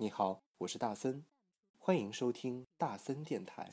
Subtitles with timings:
[0.00, 1.24] 你好，我是大森，
[1.76, 3.68] 欢迎收听大森电台。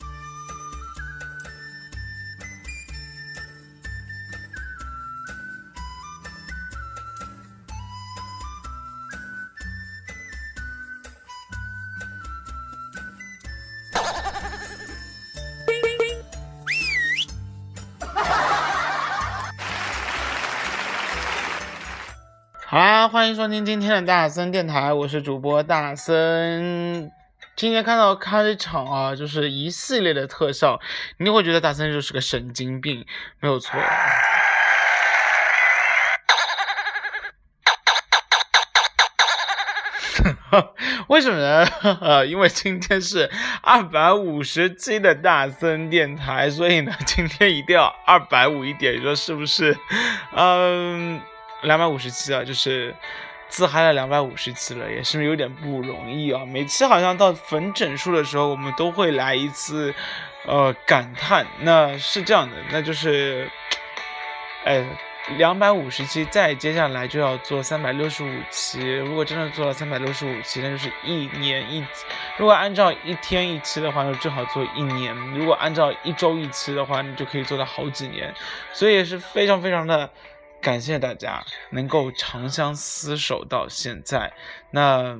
[23.26, 27.12] 欢迎收听今天的大森电台，我是主播大森。
[27.56, 30.80] 今天看到开场啊，就是一系列的特效，
[31.18, 33.04] 你会觉得大森就是个神经病，
[33.40, 33.80] 没有错。
[41.10, 41.68] 为什么呢？
[42.02, 43.32] 呃，因为今天是
[43.64, 49.76] 二百五十期的大森电台，所以呢，今天一定要二百五一点，你说是不是？
[50.38, 51.20] 嗯。
[51.66, 52.96] 两百五十期啊，就是
[53.50, 56.46] 自嗨了两百五十期了，也是有点不容易啊。
[56.46, 59.94] 每期好像到粉整数的时候，我们都会来一次，
[60.46, 61.46] 呃，感叹。
[61.62, 63.50] 那是这样的，那就是，
[64.64, 64.86] 哎，
[65.38, 68.82] 两百五十期，再接下来就要做三百六十五期。
[68.98, 71.86] 如果真的做到三百六十五期，那就是一年一。
[72.38, 78.34] 如果按照一天一期的话，就正好做一年；如果按照一周一期的话，你就可以做到好几年。
[78.74, 80.10] 所以也是非常非常的。
[80.62, 84.34] 感谢大家能够长相厮守到现在。
[84.72, 85.20] 那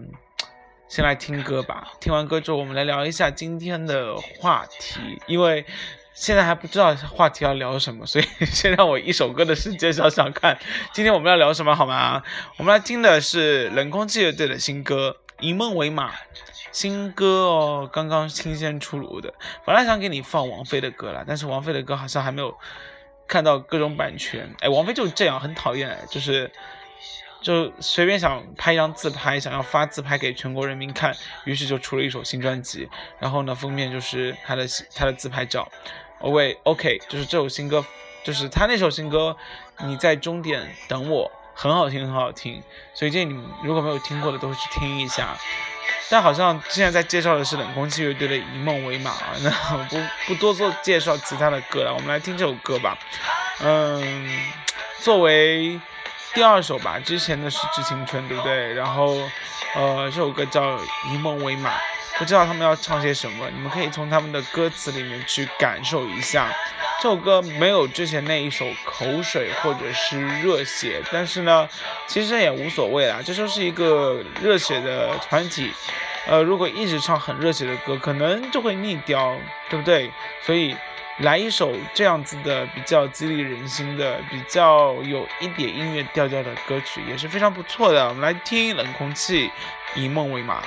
[0.88, 5.22] 先来听歌吧，听完歌之后，我们来聊一下今天的话题。
[5.28, 5.66] 因为
[6.14, 10.58] 现在还不知道话题要聊什么，所以 先让我一首歌的时间想想看，
[10.94, 12.24] 今天我们要聊什么好吗？
[12.58, 16.12] 我们来听的是冷空气乐队的新歌《以梦为马》，
[16.72, 19.34] 新歌哦，刚刚新鲜出炉的。
[19.66, 22.56] 本来想给你放王菲的歌了，但是王菲的歌好像还没有。
[23.28, 26.52] 看到各种版权，哎，王菲就是这样，很讨厌，就是，
[27.42, 31.16] 就随便想拍一张自拍，想要发自拍给全国人民看，
[31.46, 35.70] 于是就出了一首新专辑，然后呢，封面就是他的他的自拍照。
[36.20, 37.84] 哦喂，OK，就是这首新歌，
[38.24, 39.36] 就是他那首新歌，
[39.84, 45.38] 你在终点等我，很好听，很好听，所以建议你如果没有听过的，都去听一下。
[46.10, 49.50] 但好像现在在介绍的是冷空气乐队的《以梦为马》， 啊那
[49.90, 49.98] 不
[50.28, 52.98] 不多做介绍其他的歌了，我们来听这首歌吧。
[53.62, 54.28] 嗯，
[55.00, 55.80] 作为
[56.34, 58.74] 第二首吧，之前的是《致青春》，对不对？
[58.74, 59.18] 然后，
[59.76, 60.62] 呃，这首歌叫
[61.12, 61.70] 《以梦为马》。
[62.18, 66.48] 不知道他们要唱些什么，你们可以从他们的歌词里面去感受一下。
[67.02, 71.68] 这首歌没有之前那一首口水或者是热血，但是呢，
[72.08, 73.20] 其实也无所谓啦。
[73.24, 75.72] 这就是一个热血的团体，
[76.26, 79.38] 呃，如果一直唱很热血的歌，可能就会腻掉，
[79.70, 80.10] 对不对？
[80.42, 80.76] 所以
[81.20, 88.08] 来一首这样子的比较激励人心的、比较有一点音乐调调的歌曲也是非常不错的。
[88.08, 89.48] 我们来听《冷空气》，
[89.96, 90.64] 以梦为马。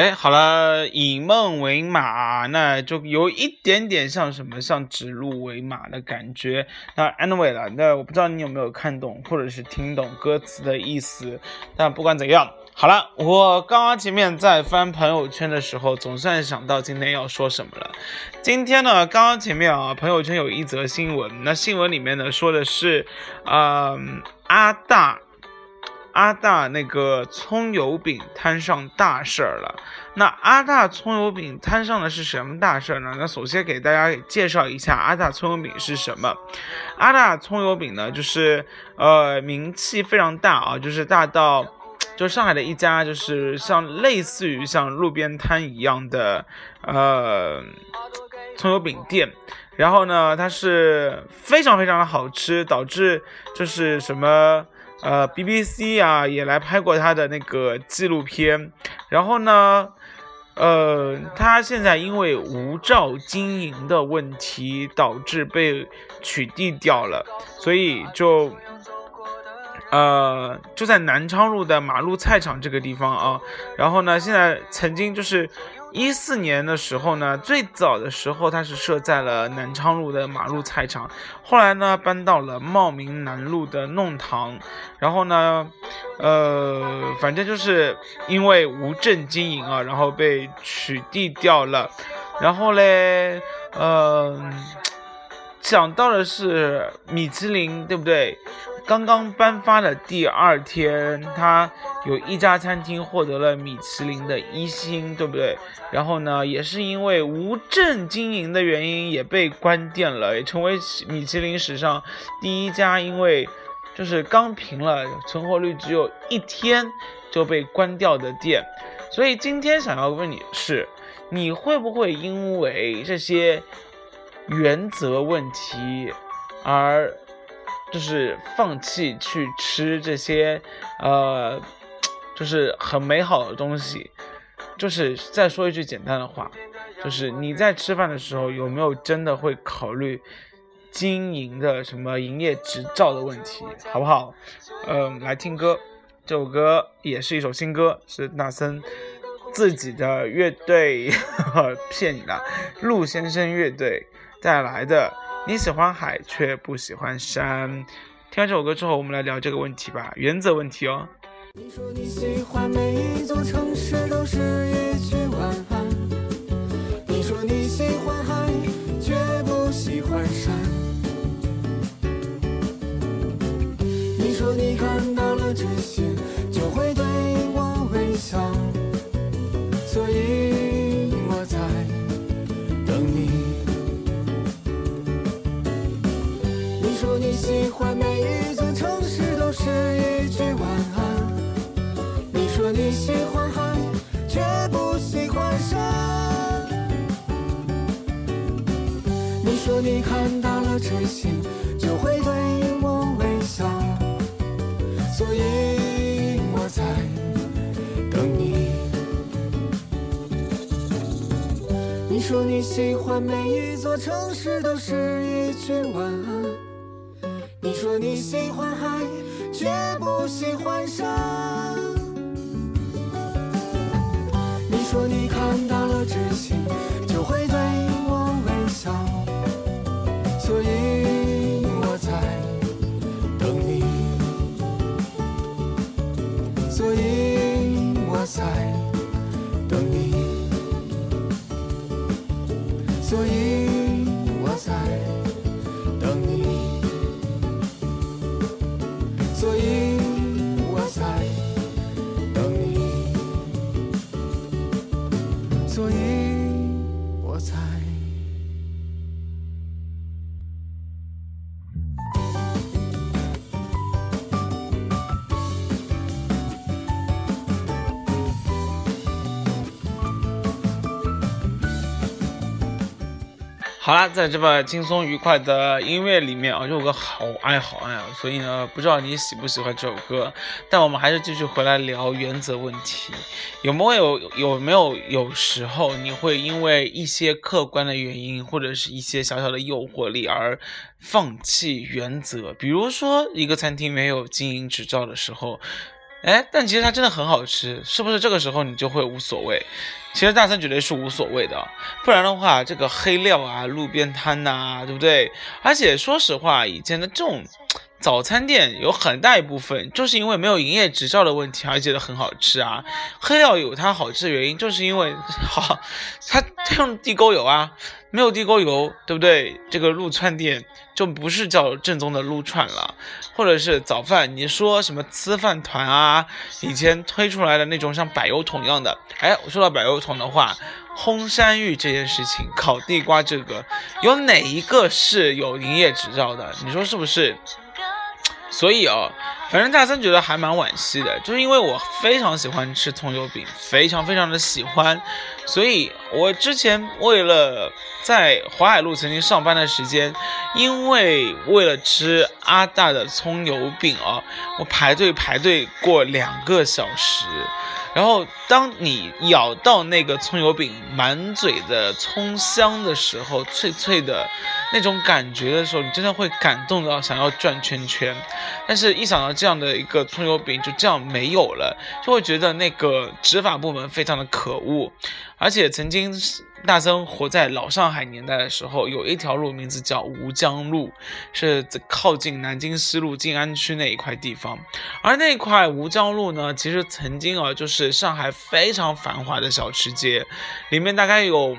[0.00, 6.66] 哎，好了，以梦为马，那就有一点点像什么，像指鹿为马的感觉。
[6.94, 11.38] 那 anyway 了，那我不知道你有没有看懂或者是听懂歌词的意思。
[11.76, 17.90] 但不管怎样，好了，我刚刚前面在翻朋友圈的时候，总算想到今天要说什么了。
[18.40, 23.06] 今天呢，刚刚前面啊，朋友圈有一则新闻，那新闻里面呢说的是，
[23.44, 25.18] 嗯，阿大。
[26.12, 29.74] 阿大那个葱油饼摊上大事儿了。
[30.14, 33.14] 那阿大葱油饼摊上的是什么大事儿呢？
[33.16, 36.36] 那首先给大家介绍一下阿大葱油饼是什么。
[36.98, 38.66] 阿大葱油饼呢，就是
[38.96, 41.64] 呃名气非常大啊，就是大到
[42.16, 46.44] 就上海的一家就是像类似于像路边摊一样的
[46.82, 47.62] 呃
[48.56, 49.32] 葱油饼店。
[49.76, 53.22] 然后呢，它是非常非常的好吃，导致
[53.54, 54.66] 就是什么。
[55.02, 58.72] 呃，BBC 啊也来拍过他的那个纪录片，
[59.08, 59.88] 然后呢，
[60.54, 65.88] 呃，他现在因为无照经营的问题，导致被
[66.20, 67.24] 取缔掉了，
[67.58, 68.54] 所以就，
[69.90, 73.40] 呃，就在南昌路的马路菜场这个地方啊，
[73.76, 75.48] 然后呢，现在曾经就是。
[75.92, 81.10] 一四年的时候呢，最早的时候它是设在了南昌路的马路菜场，
[81.42, 84.58] 后来呢搬到了茂名南路的弄堂，
[84.98, 85.66] 然后呢，
[86.18, 87.96] 呃，反正就是
[88.28, 91.90] 因为无证经营啊，然后被取缔掉了，
[92.40, 93.42] 然后嘞，
[93.78, 94.52] 嗯。
[95.62, 98.36] 讲到的是米其林，对不对？
[98.86, 101.70] 刚刚颁发的第二天，他
[102.04, 105.56] 有一家餐厅获得了米其林的一星，对不对？
[105.90, 110.78] 然后呢，也是因为无证经营的原因，也被关店了，也成为
[111.08, 112.02] 米其林史上
[112.40, 113.48] 第一家因为
[113.94, 116.86] 就是刚评了，存活率只有一天
[117.30, 118.64] 就被关掉的店。
[119.10, 120.88] 所以今天想要问你是，
[121.28, 123.62] 你会不会因为这些？
[124.48, 126.12] 原则问题，
[126.64, 127.14] 而
[127.92, 130.60] 就是放弃去吃这些，
[131.00, 131.60] 呃，
[132.34, 134.10] 就是很美好的东西。
[134.76, 136.50] 就是再说一句简单的话，
[137.02, 140.20] 就是你在吃饭的时候有没有真的会考虑
[140.90, 144.34] 经营的什么营业执照的问题，好不好？
[144.86, 145.78] 嗯，来听歌，
[146.24, 148.82] 这首歌也是一首新歌，是纳森
[149.52, 151.10] 自己的乐队
[151.90, 152.42] 骗你了，
[152.80, 154.06] 陆先生乐队。
[154.42, 155.12] 带来的，
[155.46, 157.68] 你喜欢海却不喜欢山。
[158.30, 161.08] 听完这首歌之后，我们来聊这个问题吧，原则问题哦。
[161.54, 164.36] 你说你喜欢每一座城市都是
[164.68, 165.88] 一句晚安。
[167.08, 168.52] 你说你喜欢海，
[169.00, 170.52] 却不喜欢山。
[174.18, 176.02] 你说你看到了这些，
[176.52, 177.02] 就会对
[177.54, 178.38] 我微笑。
[201.10, 201.42] 心，
[201.78, 202.32] 就会对
[202.80, 203.68] 我微笑。
[205.12, 206.82] 所以我在
[208.10, 208.70] 等你。
[212.08, 213.34] 你说你喜欢每
[213.72, 216.44] 一座城市都是一句晚安。
[217.60, 218.69] 你说你喜欢
[243.10, 244.04] 所以
[244.40, 245.39] 我在。
[273.90, 280.32] 好了，在这么轻松愉快的音乐里面啊，这首歌好爱好爱啊，所以呢，不知道你喜不喜欢这首歌。
[280.70, 283.12] 但我们还是继续回来聊原则问题，
[283.62, 290.60] 有没有有没有有时候你会因为一些客观的原因，或者是一些小小的诱惑力而
[291.00, 292.54] 放弃原则？
[292.54, 295.58] 比如说，一个餐厅没有经营执照的时候，
[296.22, 298.20] 哎，但其实它真的很好吃，是不是？
[298.20, 299.64] 这个时候你就会无所谓。
[300.12, 301.68] 其实大三绝对是无所谓的，
[302.04, 305.30] 不然的话，这个黑料啊，路边摊呐，对不对？
[305.62, 307.42] 而且说实话，以前的这种。
[308.00, 312.82] 早餐店有很大一部分就是因为没有营业执照的问题而觉得很好吃啊。
[313.20, 315.14] 黑料有它好吃的原因，就是因为
[315.46, 315.78] 好，
[316.26, 317.72] 它它用地沟油啊，
[318.10, 319.60] 没有地沟油，对不对？
[319.70, 320.64] 这个撸串店
[320.94, 322.94] 就不是叫正宗的撸串了。
[323.34, 326.26] 或者是早饭，你说什么吃饭团啊？
[326.62, 328.98] 以前推出来的那种像柏油桶一样的。
[329.18, 330.56] 哎，我说到柏油桶的话，
[330.96, 333.62] 烘山芋这件事情，烤地瓜这个，
[334.02, 336.54] 有哪一个是有营业执照的？
[336.64, 337.36] 你说是不是？
[338.50, 339.10] 所以哦，
[339.50, 345.00] 反正大森觉得还蛮惋惜的，就是因为我非常喜欢吃葱油饼，非常非常的喜欢，
[345.46, 350.12] 所以我之前为了在淮海路曾经上班的时间，
[350.54, 354.22] 因为为了吃阿大的葱油饼哦，
[354.58, 357.24] 我排队排队过两个小时。
[357.94, 364.28] 然后，当你咬到那个葱油饼满嘴的葱香的时候，脆脆的
[364.72, 368.16] 那种感觉的时候，你真的会感动到想要转圈圈。
[368.66, 374.92] 但是，一想到这样的一个葱油饼就这样没有了，就会觉得那个执法部门非常的可恶，
[375.36, 376.12] 而且曾经。
[376.66, 380.92] 大森活在老上海年代的时候，有一条路名字叫吴江路，
[381.32, 384.58] 是靠近南京西路静安区那一块地方。
[385.02, 390.26] 而那块吴江路呢，其实曾经啊，就是上海非常繁华的小吃街，
[390.70, 391.56] 里面大概有。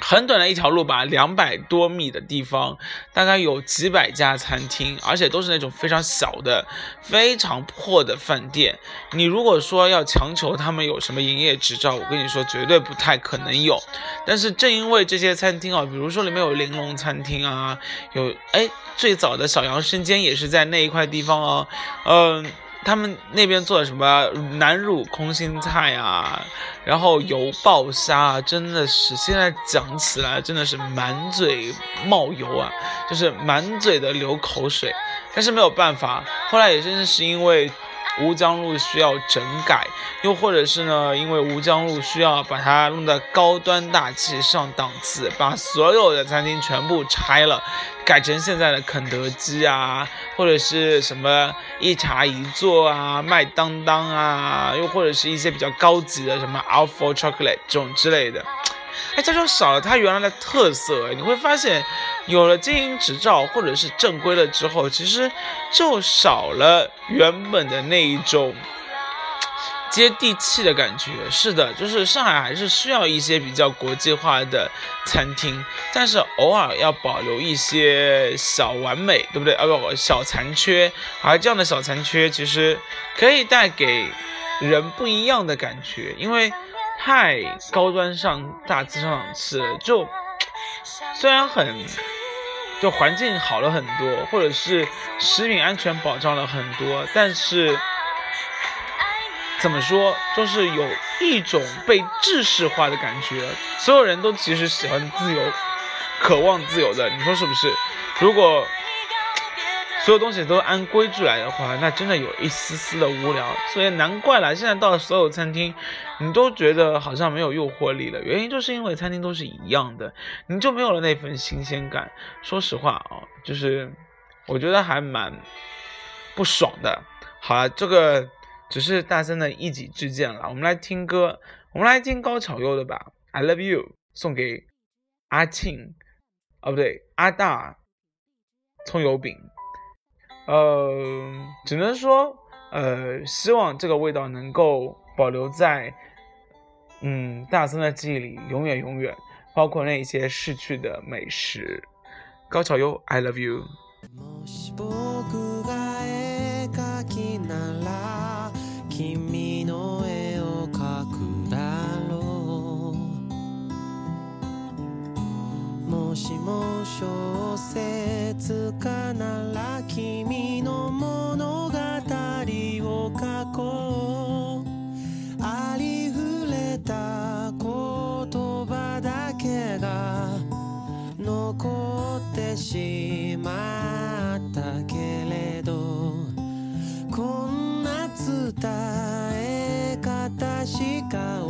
[0.00, 2.76] 很短的一条路吧，两百多米的地方，
[3.12, 6.66] 大概有几百家餐厅，而且都是那种非常小的、
[7.00, 8.78] 非常破的饭店。
[9.12, 13.78] 你如果说要强求他们有什么营业执照，我跟你说绝对不太可能有。
[14.26, 17.78] 但是正因为这些餐厅啊，比如说里面有玲珑餐厅啊，
[18.12, 21.68] 有哎最早的小杨生煎也是在那一块地方哦，
[22.04, 22.46] 嗯。
[22.84, 26.40] 他们那边做的什么南乳空心菜啊，
[26.84, 31.74] 然后油爆虾啊，真的是现在讲起来真的是满嘴
[32.06, 32.70] 冒油啊，
[33.08, 34.92] 就是满嘴的流口水。
[35.34, 37.70] 但是没有办法，后来也真的是因为。
[38.20, 39.86] 吴江路需要整改，
[40.22, 47.60] 又或者是呢，因为吴江路需要把它弄得高端大气上档次，把所有的餐厅全部拆了，
[48.04, 58.44] 改成现在的肯德基啊，或者是什么一茶一座啊、麦当当啊，又或者是一些比较高级的什么 Alpha Chocolate 这种之类的。
[59.16, 61.12] 哎，这就少了它原来的特色。
[61.14, 61.84] 你会发现，
[62.26, 65.30] 有了经营执照或者是正规了之后，其实
[65.72, 68.54] 就少了原本的那一种
[69.90, 71.10] 接地气的感觉。
[71.30, 74.70] 是的，就是上海还是需要一些比较国际化的
[75.06, 79.54] 餐厅，但是偶尔要保留一些小完美，对不对？
[79.54, 80.90] 啊不，小残缺。
[81.22, 82.78] 而这样的小残缺，其实
[83.16, 84.08] 可以带给
[84.60, 86.52] 人不一样的感觉，因为。
[87.04, 87.36] 太
[87.70, 90.08] 高端上大气上档次，就
[91.14, 91.84] 虽然很
[92.80, 97.78] 就环境好了很多，或者是食品安全保障了很多，但是
[99.60, 100.88] 怎么说，就是有
[101.20, 103.46] 一种被制式化的感觉。
[103.78, 105.42] 所有人都其实喜欢自由，
[106.20, 107.70] 渴望自由的，你说是不是？
[108.18, 108.66] 如果。
[110.04, 113.56] 所有东西都按规矩来的话，那真的有一丝丝的无聊。
[113.72, 115.74] 所以难怪了，现在到了所有餐厅，
[116.20, 118.20] 你都觉得好像没有诱惑力了。
[118.22, 120.12] 原因就是因为餐厅都是一样的，
[120.46, 122.12] 你就没有了那份新鲜感。
[122.42, 123.90] 说实话啊，就是
[124.46, 125.40] 我觉得还蛮
[126.34, 127.02] 不爽的。
[127.40, 128.28] 好了，这个
[128.68, 130.46] 只是大森的一己之见了。
[130.50, 131.40] 我们来听歌，
[131.72, 133.80] 我们来听高巧优的吧，《I Love You》
[134.12, 134.66] 送给
[135.30, 135.94] 阿庆，
[136.60, 137.78] 哦不对，阿大
[138.84, 139.34] 葱油饼。
[140.45, 140.89] 呃，
[141.65, 142.35] 只能说，
[142.71, 145.93] 呃，希望这个味道能够保留在，
[147.01, 149.15] 嗯，大森的记忆里，永远永远，
[149.53, 151.83] 包括那些逝去的美食。
[152.47, 153.63] 高桥优，I love you。
[165.89, 166.83] もしも
[167.54, 177.60] 小説かなら君の物語を書こうありふれた言
[178.66, 180.36] 葉だけが
[181.16, 186.14] 残ってしまったけれど
[187.12, 188.52] こんな伝
[189.34, 191.40] え方しか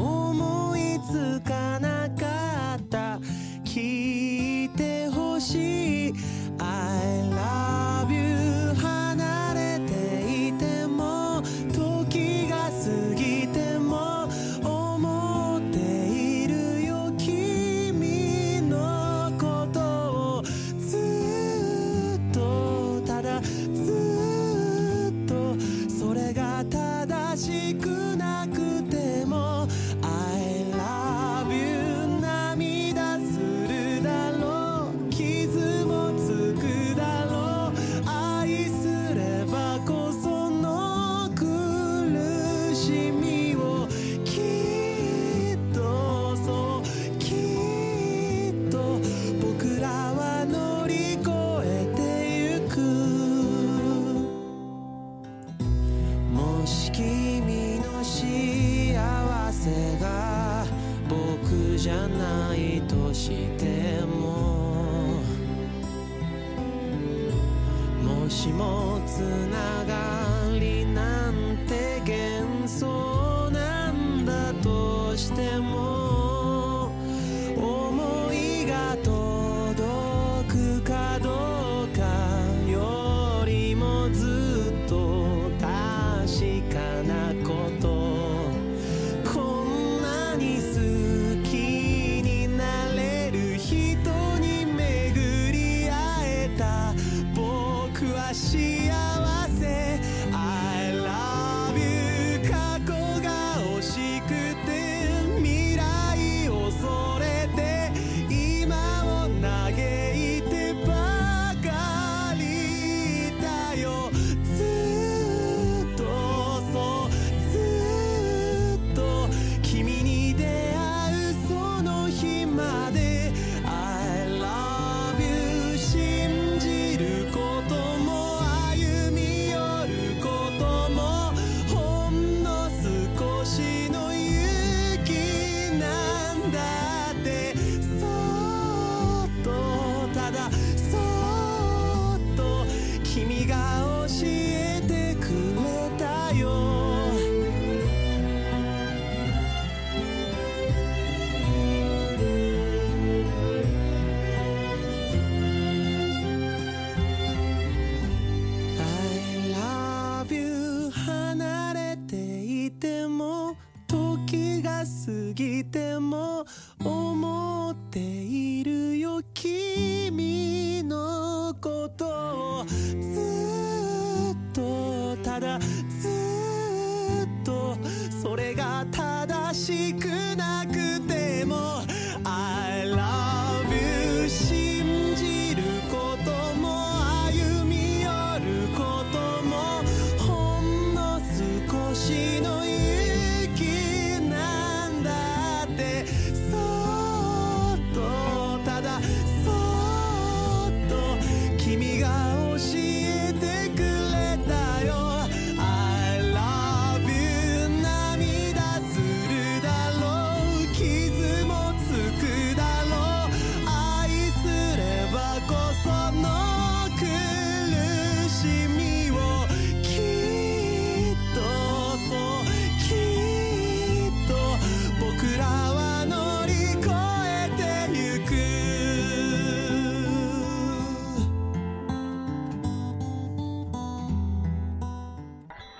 [166.85, 166.94] Oh.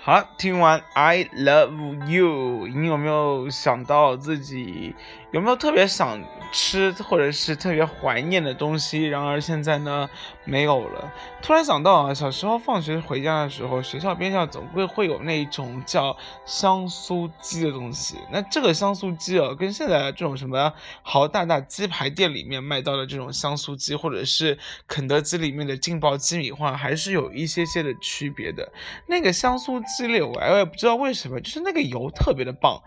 [0.05, 4.93] 好，听完 I love you，你有没有想到自己
[5.31, 6.21] 有没有特别想
[6.51, 9.05] 吃或者是特别怀念的东西？
[9.05, 10.09] 然而现在呢
[10.43, 11.11] 没有了。
[11.41, 18.17] 突然想到啊，小时候放学回家的时候，学校边上总会会有那种叫香酥鸡的东西。
[18.31, 28.71] 那这个香酥鸡啊，跟现在这种什么豪大大鸡排店里面卖到的这种香酥鸡，或者是肯德基里面的劲爆鸡米花，还是有一些些的区别的。
[29.07, 32.81] 那个香酥鸡柳，我也不知道为什么，就是那个油特别的棒。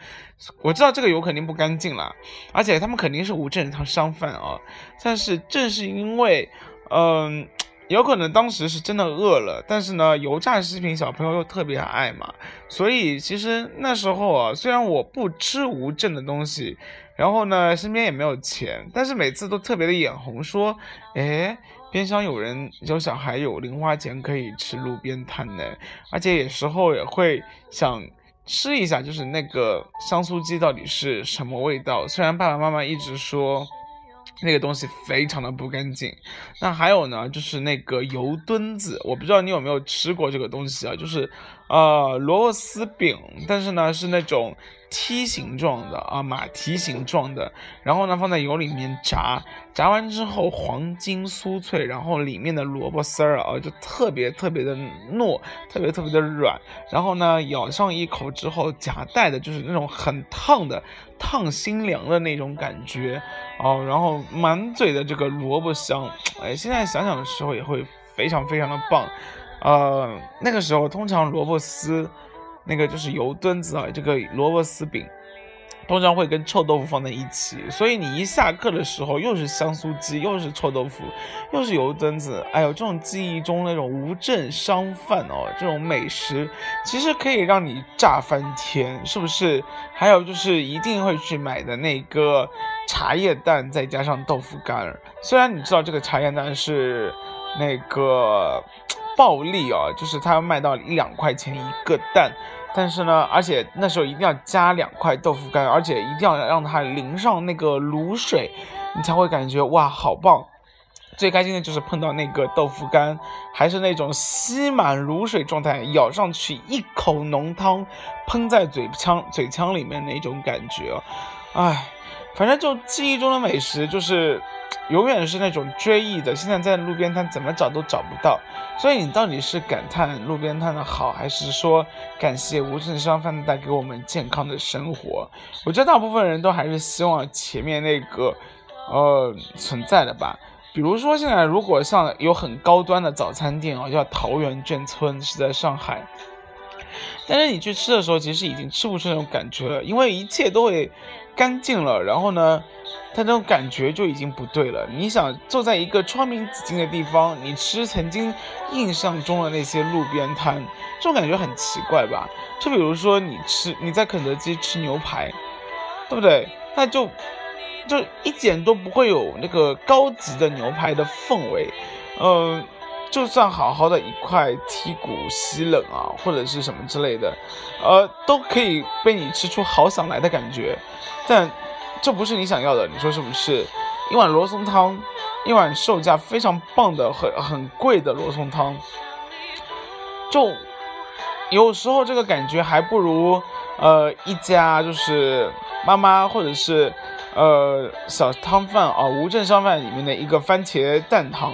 [0.63, 2.15] 我知道这个油肯定不干净啦，
[2.53, 4.61] 而且他们肯定是无证商贩啊。
[5.03, 6.49] 但是正是因为，
[6.91, 7.49] 嗯、
[7.89, 12.33] 有可能当时是真的饿了，但是呢，油炸食品小朋友又特别爱嘛，
[12.69, 16.77] 所以其实那时候啊，虽然我不吃无证的东西，
[17.17, 20.77] 然后呢，身边也没有钱，但是每次都特别的眼红，说，
[21.15, 21.59] 哎。
[21.91, 25.65] 边上有人有小孩有零花钱可以吃路边摊呢，
[26.13, 28.03] 而且有时候也会想
[28.45, 32.07] 吃一下，就是那个香酥鸡到底是什么味道。
[32.07, 33.67] 虽然爸爸妈妈一直说
[34.41, 36.15] 那个东西非常的不干净，
[36.61, 41.29] 那还有呢，就是那个油墩子，我不知道你有没有吃过这个东西啊，就是
[41.69, 43.17] 呃螺丝饼，
[43.49, 44.57] 但是呢是那种
[44.91, 49.43] 梯形状的啊，马蹄形状的，然后呢放在油里面炸，
[49.75, 54.75] 炸完之后黄金酥脆，然后里面的萝卜丝儿啊就特别特别的
[55.13, 56.59] 糯，特别特别的软，
[56.91, 60.83] 然后呢咬上一口之后夹带的就是那种很烫的
[61.19, 63.21] 烫心凉的那种感觉
[63.59, 66.11] 哦，然后满嘴的这个萝卜香，
[66.43, 69.09] 哎，现在想想的时候也会非常非常的棒。
[69.61, 72.09] 呃，那个时候通常萝卜丝，
[72.69, 75.07] 那个就是油墩子啊，这个萝卜丝饼，
[75.89, 81.03] 通常会跟臭豆腐放在一起，所以你一下课的时候，又是香酥鸡，又是臭豆腐，
[81.53, 86.47] 又是油墩子，哎呦，这种记忆中那种无证商贩哦，这种美食
[86.85, 89.65] 其实可以让你炸翻天，是不是？
[89.95, 92.47] 还有就是一定会去买的那个
[92.87, 94.95] 茶叶蛋，再加上豆腐干。
[95.23, 97.13] 虽然你知道这个茶叶蛋是
[97.59, 98.63] 那个
[99.17, 102.31] 暴利啊，就是它要卖到一两块钱一个蛋。
[102.79, 108.53] 但是呢，而且那时候一定要加两块豆腐干，而且一定要让它淋上那个卤水，
[108.95, 110.45] 你才会感觉哇，好棒！
[111.17, 113.19] 最开心的就是碰到那个豆腐干，
[113.53, 117.85] 还是那种吸满卤水状态，咬上去一口浓汤
[118.29, 121.03] 喷在嘴腔嘴腔里面那种感觉，
[121.55, 121.85] 哎，
[122.39, 124.41] 反正就记忆中的美食就是。
[124.91, 128.41] 永远是那种追忆的，现在在路边摊怎么找都找不到，
[128.79, 131.85] 所以你到底是感叹路边摊的好，还是说
[132.19, 135.31] 感谢无证商贩带给我们健康的生活？
[135.67, 138.35] 我觉得大部分人都还是希望前面那个，
[138.91, 140.39] 呃，存在的吧。
[140.73, 146.07] 比如说现在如果像有很高端的早餐店哦，叫桃源眷村，是在上海，
[147.27, 150.91] 但是你去吃的时候，其实已经吃不出那种感觉了，因为一切都会
[151.39, 152.63] 干净了，然后呢？
[153.15, 154.87] 他那种感觉就已经不对了。
[154.95, 158.33] 你想坐在一个窗明几净的地方，你吃曾经
[158.71, 160.63] 印象中的那些路边摊，
[161.01, 162.29] 这种感觉很奇怪吧？
[162.61, 165.33] 就比如说你吃你在肯德基吃牛排，
[166.09, 166.49] 对不对？
[166.77, 167.09] 那就
[167.89, 171.69] 就一点都不会有那个高级的牛排的氛围。
[172.21, 172.63] 嗯，
[173.11, 177.33] 就算好好的一块剔骨吸冷啊，或者是什么之类的，
[177.83, 180.79] 呃，都可以被你吃出好想来的感觉，
[181.27, 181.51] 但。
[182.01, 183.67] 这不是你想要的，你说是不是？
[184.13, 184.97] 一碗罗宋汤，
[185.45, 188.77] 一碗售价非常棒的、很很贵的罗宋汤，
[190.31, 190.53] 就
[191.51, 193.43] 有时候这个感觉还不如
[193.79, 195.51] 呃一家就是
[195.85, 196.95] 妈妈或者是
[197.35, 201.53] 呃小汤饭啊无证商贩里面的一个番茄蛋汤，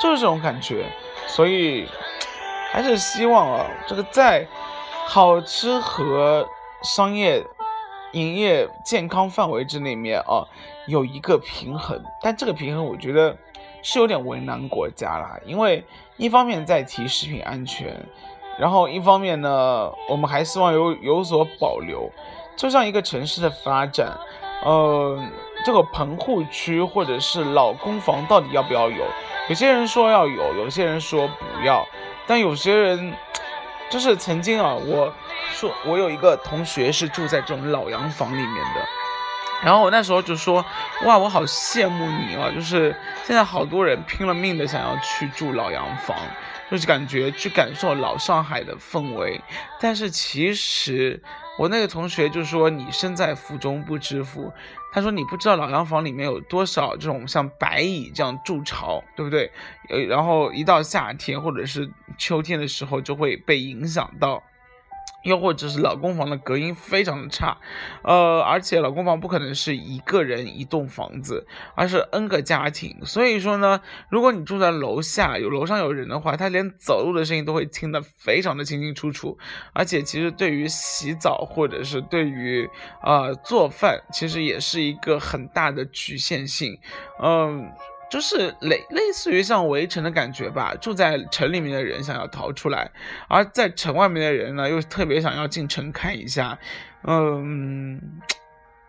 [0.00, 0.86] 就是这种感觉。
[1.26, 1.88] 所以
[2.70, 4.46] 还是希望啊，这个在
[5.06, 6.48] 好吃和
[6.82, 7.44] 商业。
[8.12, 10.46] 营业健康范围之内面啊，
[10.86, 13.36] 有一个平衡，但这个平衡我觉得
[13.82, 15.84] 是有点为难国家了，因为
[16.16, 17.94] 一方面在提食品安全，
[18.58, 22.10] 然后一方面呢，我们还希望有有所保留。
[22.56, 24.16] 就像一个城市的发展，
[24.64, 25.22] 呃，
[25.66, 29.04] 这个棚户区或者是老公房到底要不要有？
[29.48, 31.86] 有些人说要有，有些人说不要，
[32.26, 33.14] 但有些人
[33.88, 35.12] 就是曾经啊，我。
[35.52, 38.86] 说，我有一个同学是住在这种老洋房里面的，
[39.62, 40.62] 然后我那时候就说，
[41.04, 42.50] 哇，我好羡慕你啊！
[42.54, 46.14] 就是现在好多人拼了命的想要去住老洋房，
[46.70, 49.40] 就是感觉去感受老上海的氛围。
[49.80, 51.18] 但是其实
[51.58, 54.52] 我那个同学就说，你身在福中不知福。
[54.96, 59.52] 他说你不知道老洋房里面有多少这种像白蚁这样筑巢，对不对？
[59.90, 64.42] 呃，然后一到夏天或者是秋天的时候就会被影响到。
[65.26, 67.58] 又或者是老公房的隔音非常的差，
[68.02, 79.36] 呃，而且老公房不可能是一个人一栋房子，而是 N 个家庭，所以说呢，如果你住在楼下，有楼上有人的话，他连走路的声音都会听得非常的清清楚楚，
[79.72, 82.70] 而且其实对于洗澡或者是对于
[83.02, 86.78] 呃做饭，其实也是一个很大的局限性，
[87.20, 87.68] 嗯。
[88.10, 92.90] 就是类类似于像围城的感觉吧，住在城里面的人想要逃出来，
[93.28, 96.58] 而在城外面的人呢，又特别想要进城看一下。
[97.02, 98.00] 嗯，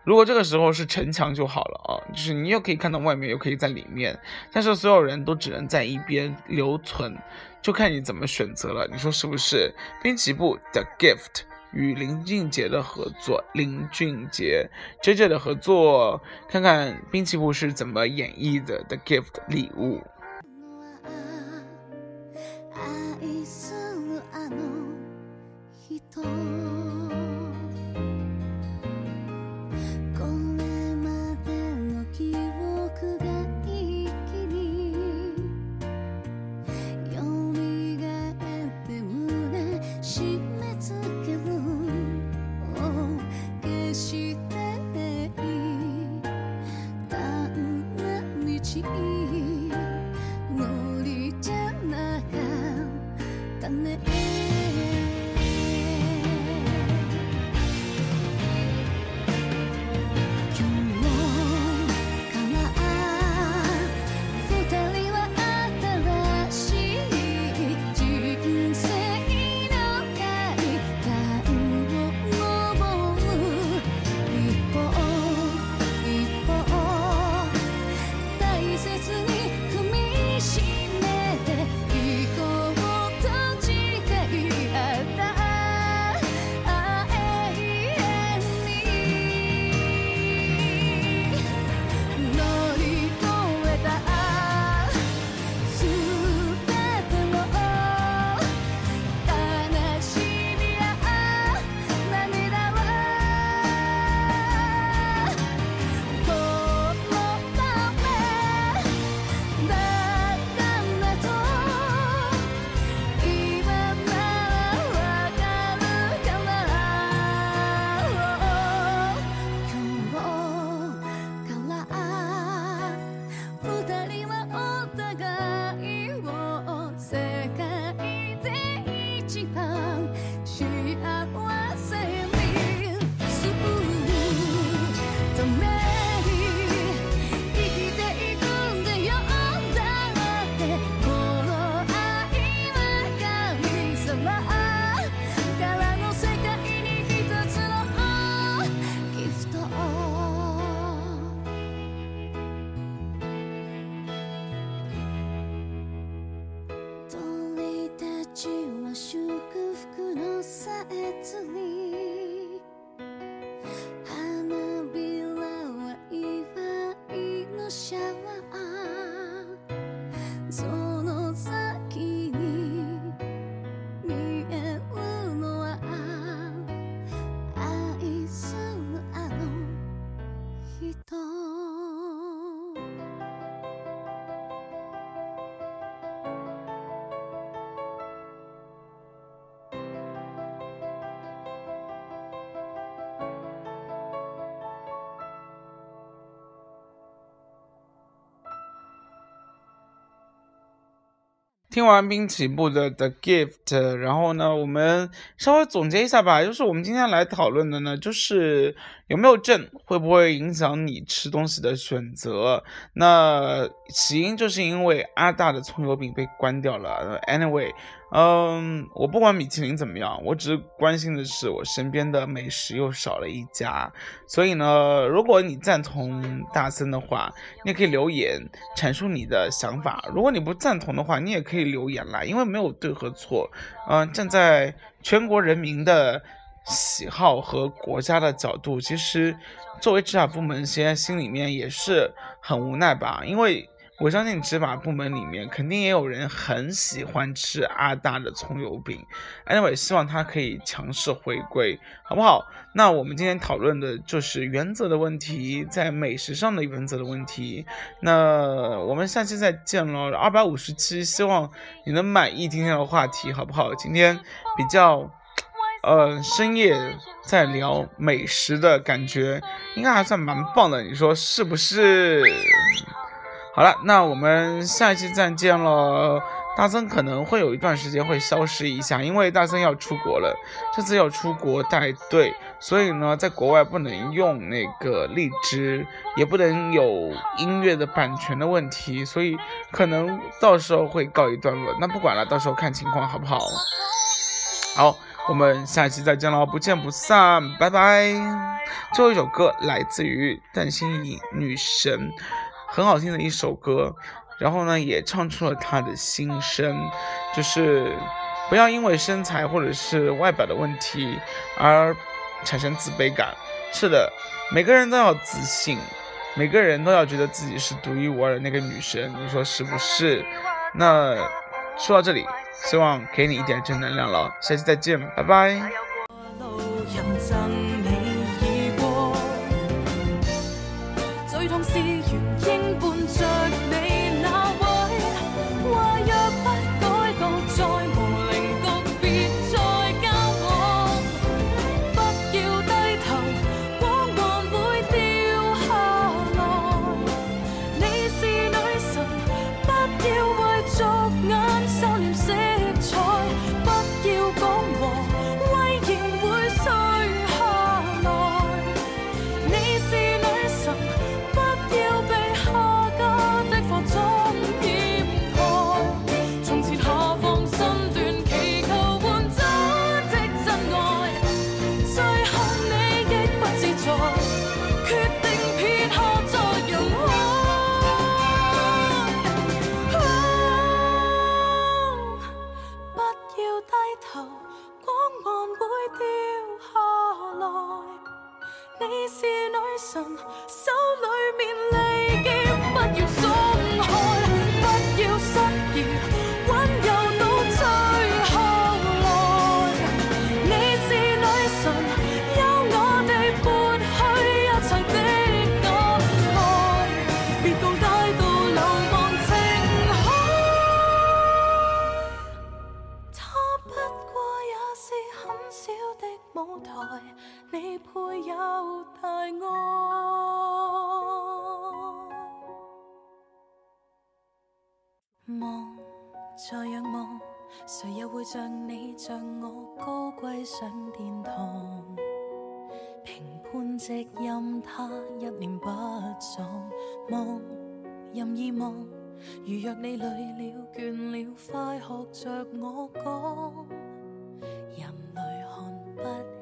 [0.04, 4.18] 如果这个时候是城墙就好了啊，就是你又可以看到外面，又可以在里面，
[4.52, 7.16] 但是所有人都只能在一边留存，
[7.60, 8.88] 就看你怎么选择了。
[8.90, 9.74] 你说是不是？
[10.02, 11.47] 滨崎步的 Gift。
[11.72, 14.68] 与林俊杰的合作，林俊杰
[15.02, 20.02] J J 的合作，看看滨崎步是怎么演绎的《The Gift》礼物。
[201.78, 203.52] 听完滨崎步的《The Gift》，
[203.94, 206.42] 然后呢，我们稍微总结一下吧。
[206.42, 208.74] 就是我们今天来讨论的呢，就是
[209.06, 212.62] 有没有证会不会影响你吃东西的选择。
[212.92, 217.18] 那起因就是因为阿大的葱油饼被关掉了。
[217.26, 217.72] Anyway，
[218.12, 223.90] 嗯，我不管米其林怎么样，我只关心的是我身边的美食又少了一家。
[224.26, 227.32] 所以呢，如果你赞同大森的话，
[227.64, 228.38] 你也可以留言
[228.76, 233.50] 阐述你的想法；如果你不赞同的话，你也可以留言啦，因为没有对和错。
[233.88, 236.22] 嗯、站在全国人民的
[236.68, 239.36] 喜好和国家的角度，其实
[239.80, 243.68] 作为执法部门，现在心里面也是很无奈吧，因为。
[244.00, 249.04] 我相信执法部门里面肯定也有人很喜欢吃阿大的葱油饼
[249.44, 252.46] ，anyway，希望他可以强势回归，好不好？
[252.74, 257.66] 那我们今天讨论的就是原则的问题，在美食上的原则的问题。
[258.00, 261.50] 那我们下期再见喽，二百五十期，希望
[261.84, 263.74] 你能满意今天的话题，好不好？
[263.74, 264.16] 今天
[264.56, 265.10] 比较。
[265.88, 266.76] 呃，深夜
[267.22, 269.40] 在聊美食的感觉，
[269.74, 272.22] 应该还算蛮棒的，你说是不是？
[273.54, 276.22] 好了，那我们下一期再见了。
[276.58, 280.36] 大森可能会有一段时间会消失一下，因为大森要出国了，
[280.76, 289.36] 这次要出国带队，所以呢，在国外不能用那个荔枝，也不能有音乐的版权的问题，所以
[289.70, 291.74] 可能到时候会告一段落。
[291.80, 293.38] 那不管了，到时候看情况，好不好？
[294.76, 294.96] 好，
[295.28, 298.14] 我们下期再见喽，不见不散，拜拜。
[298.94, 302.10] 最后一首歌来自于蛋心怡女神，
[302.66, 303.94] 很好听的一首歌。
[304.38, 306.90] 然后呢，也唱出了她的心声，
[307.36, 307.94] 就是
[308.48, 311.18] 不要因为身材或者是外表的问题
[311.58, 311.94] 而
[312.44, 313.34] 产生自卑感。
[313.70, 314.10] 是的，
[314.50, 315.78] 每个人都要自信，
[316.36, 320.24] 每个人都要觉得自己是独一无二的那个女神，你说是不是？
[320.72, 321.16] 那
[321.78, 325.87] 说到这里，希望给你一点正能量了，下期再见，拜拜。
[427.70, 431.84] 谁又会像你像我高贵上殿堂
[433.04, 435.68] 评判席任他一脸不
[436.18, 436.70] 爽
[437.10, 437.38] 望
[438.14, 438.72] 任意望。
[439.44, 440.06] 如若你累
[440.54, 443.66] 了倦了快学着我讲。
[444.74, 446.37] 人类看不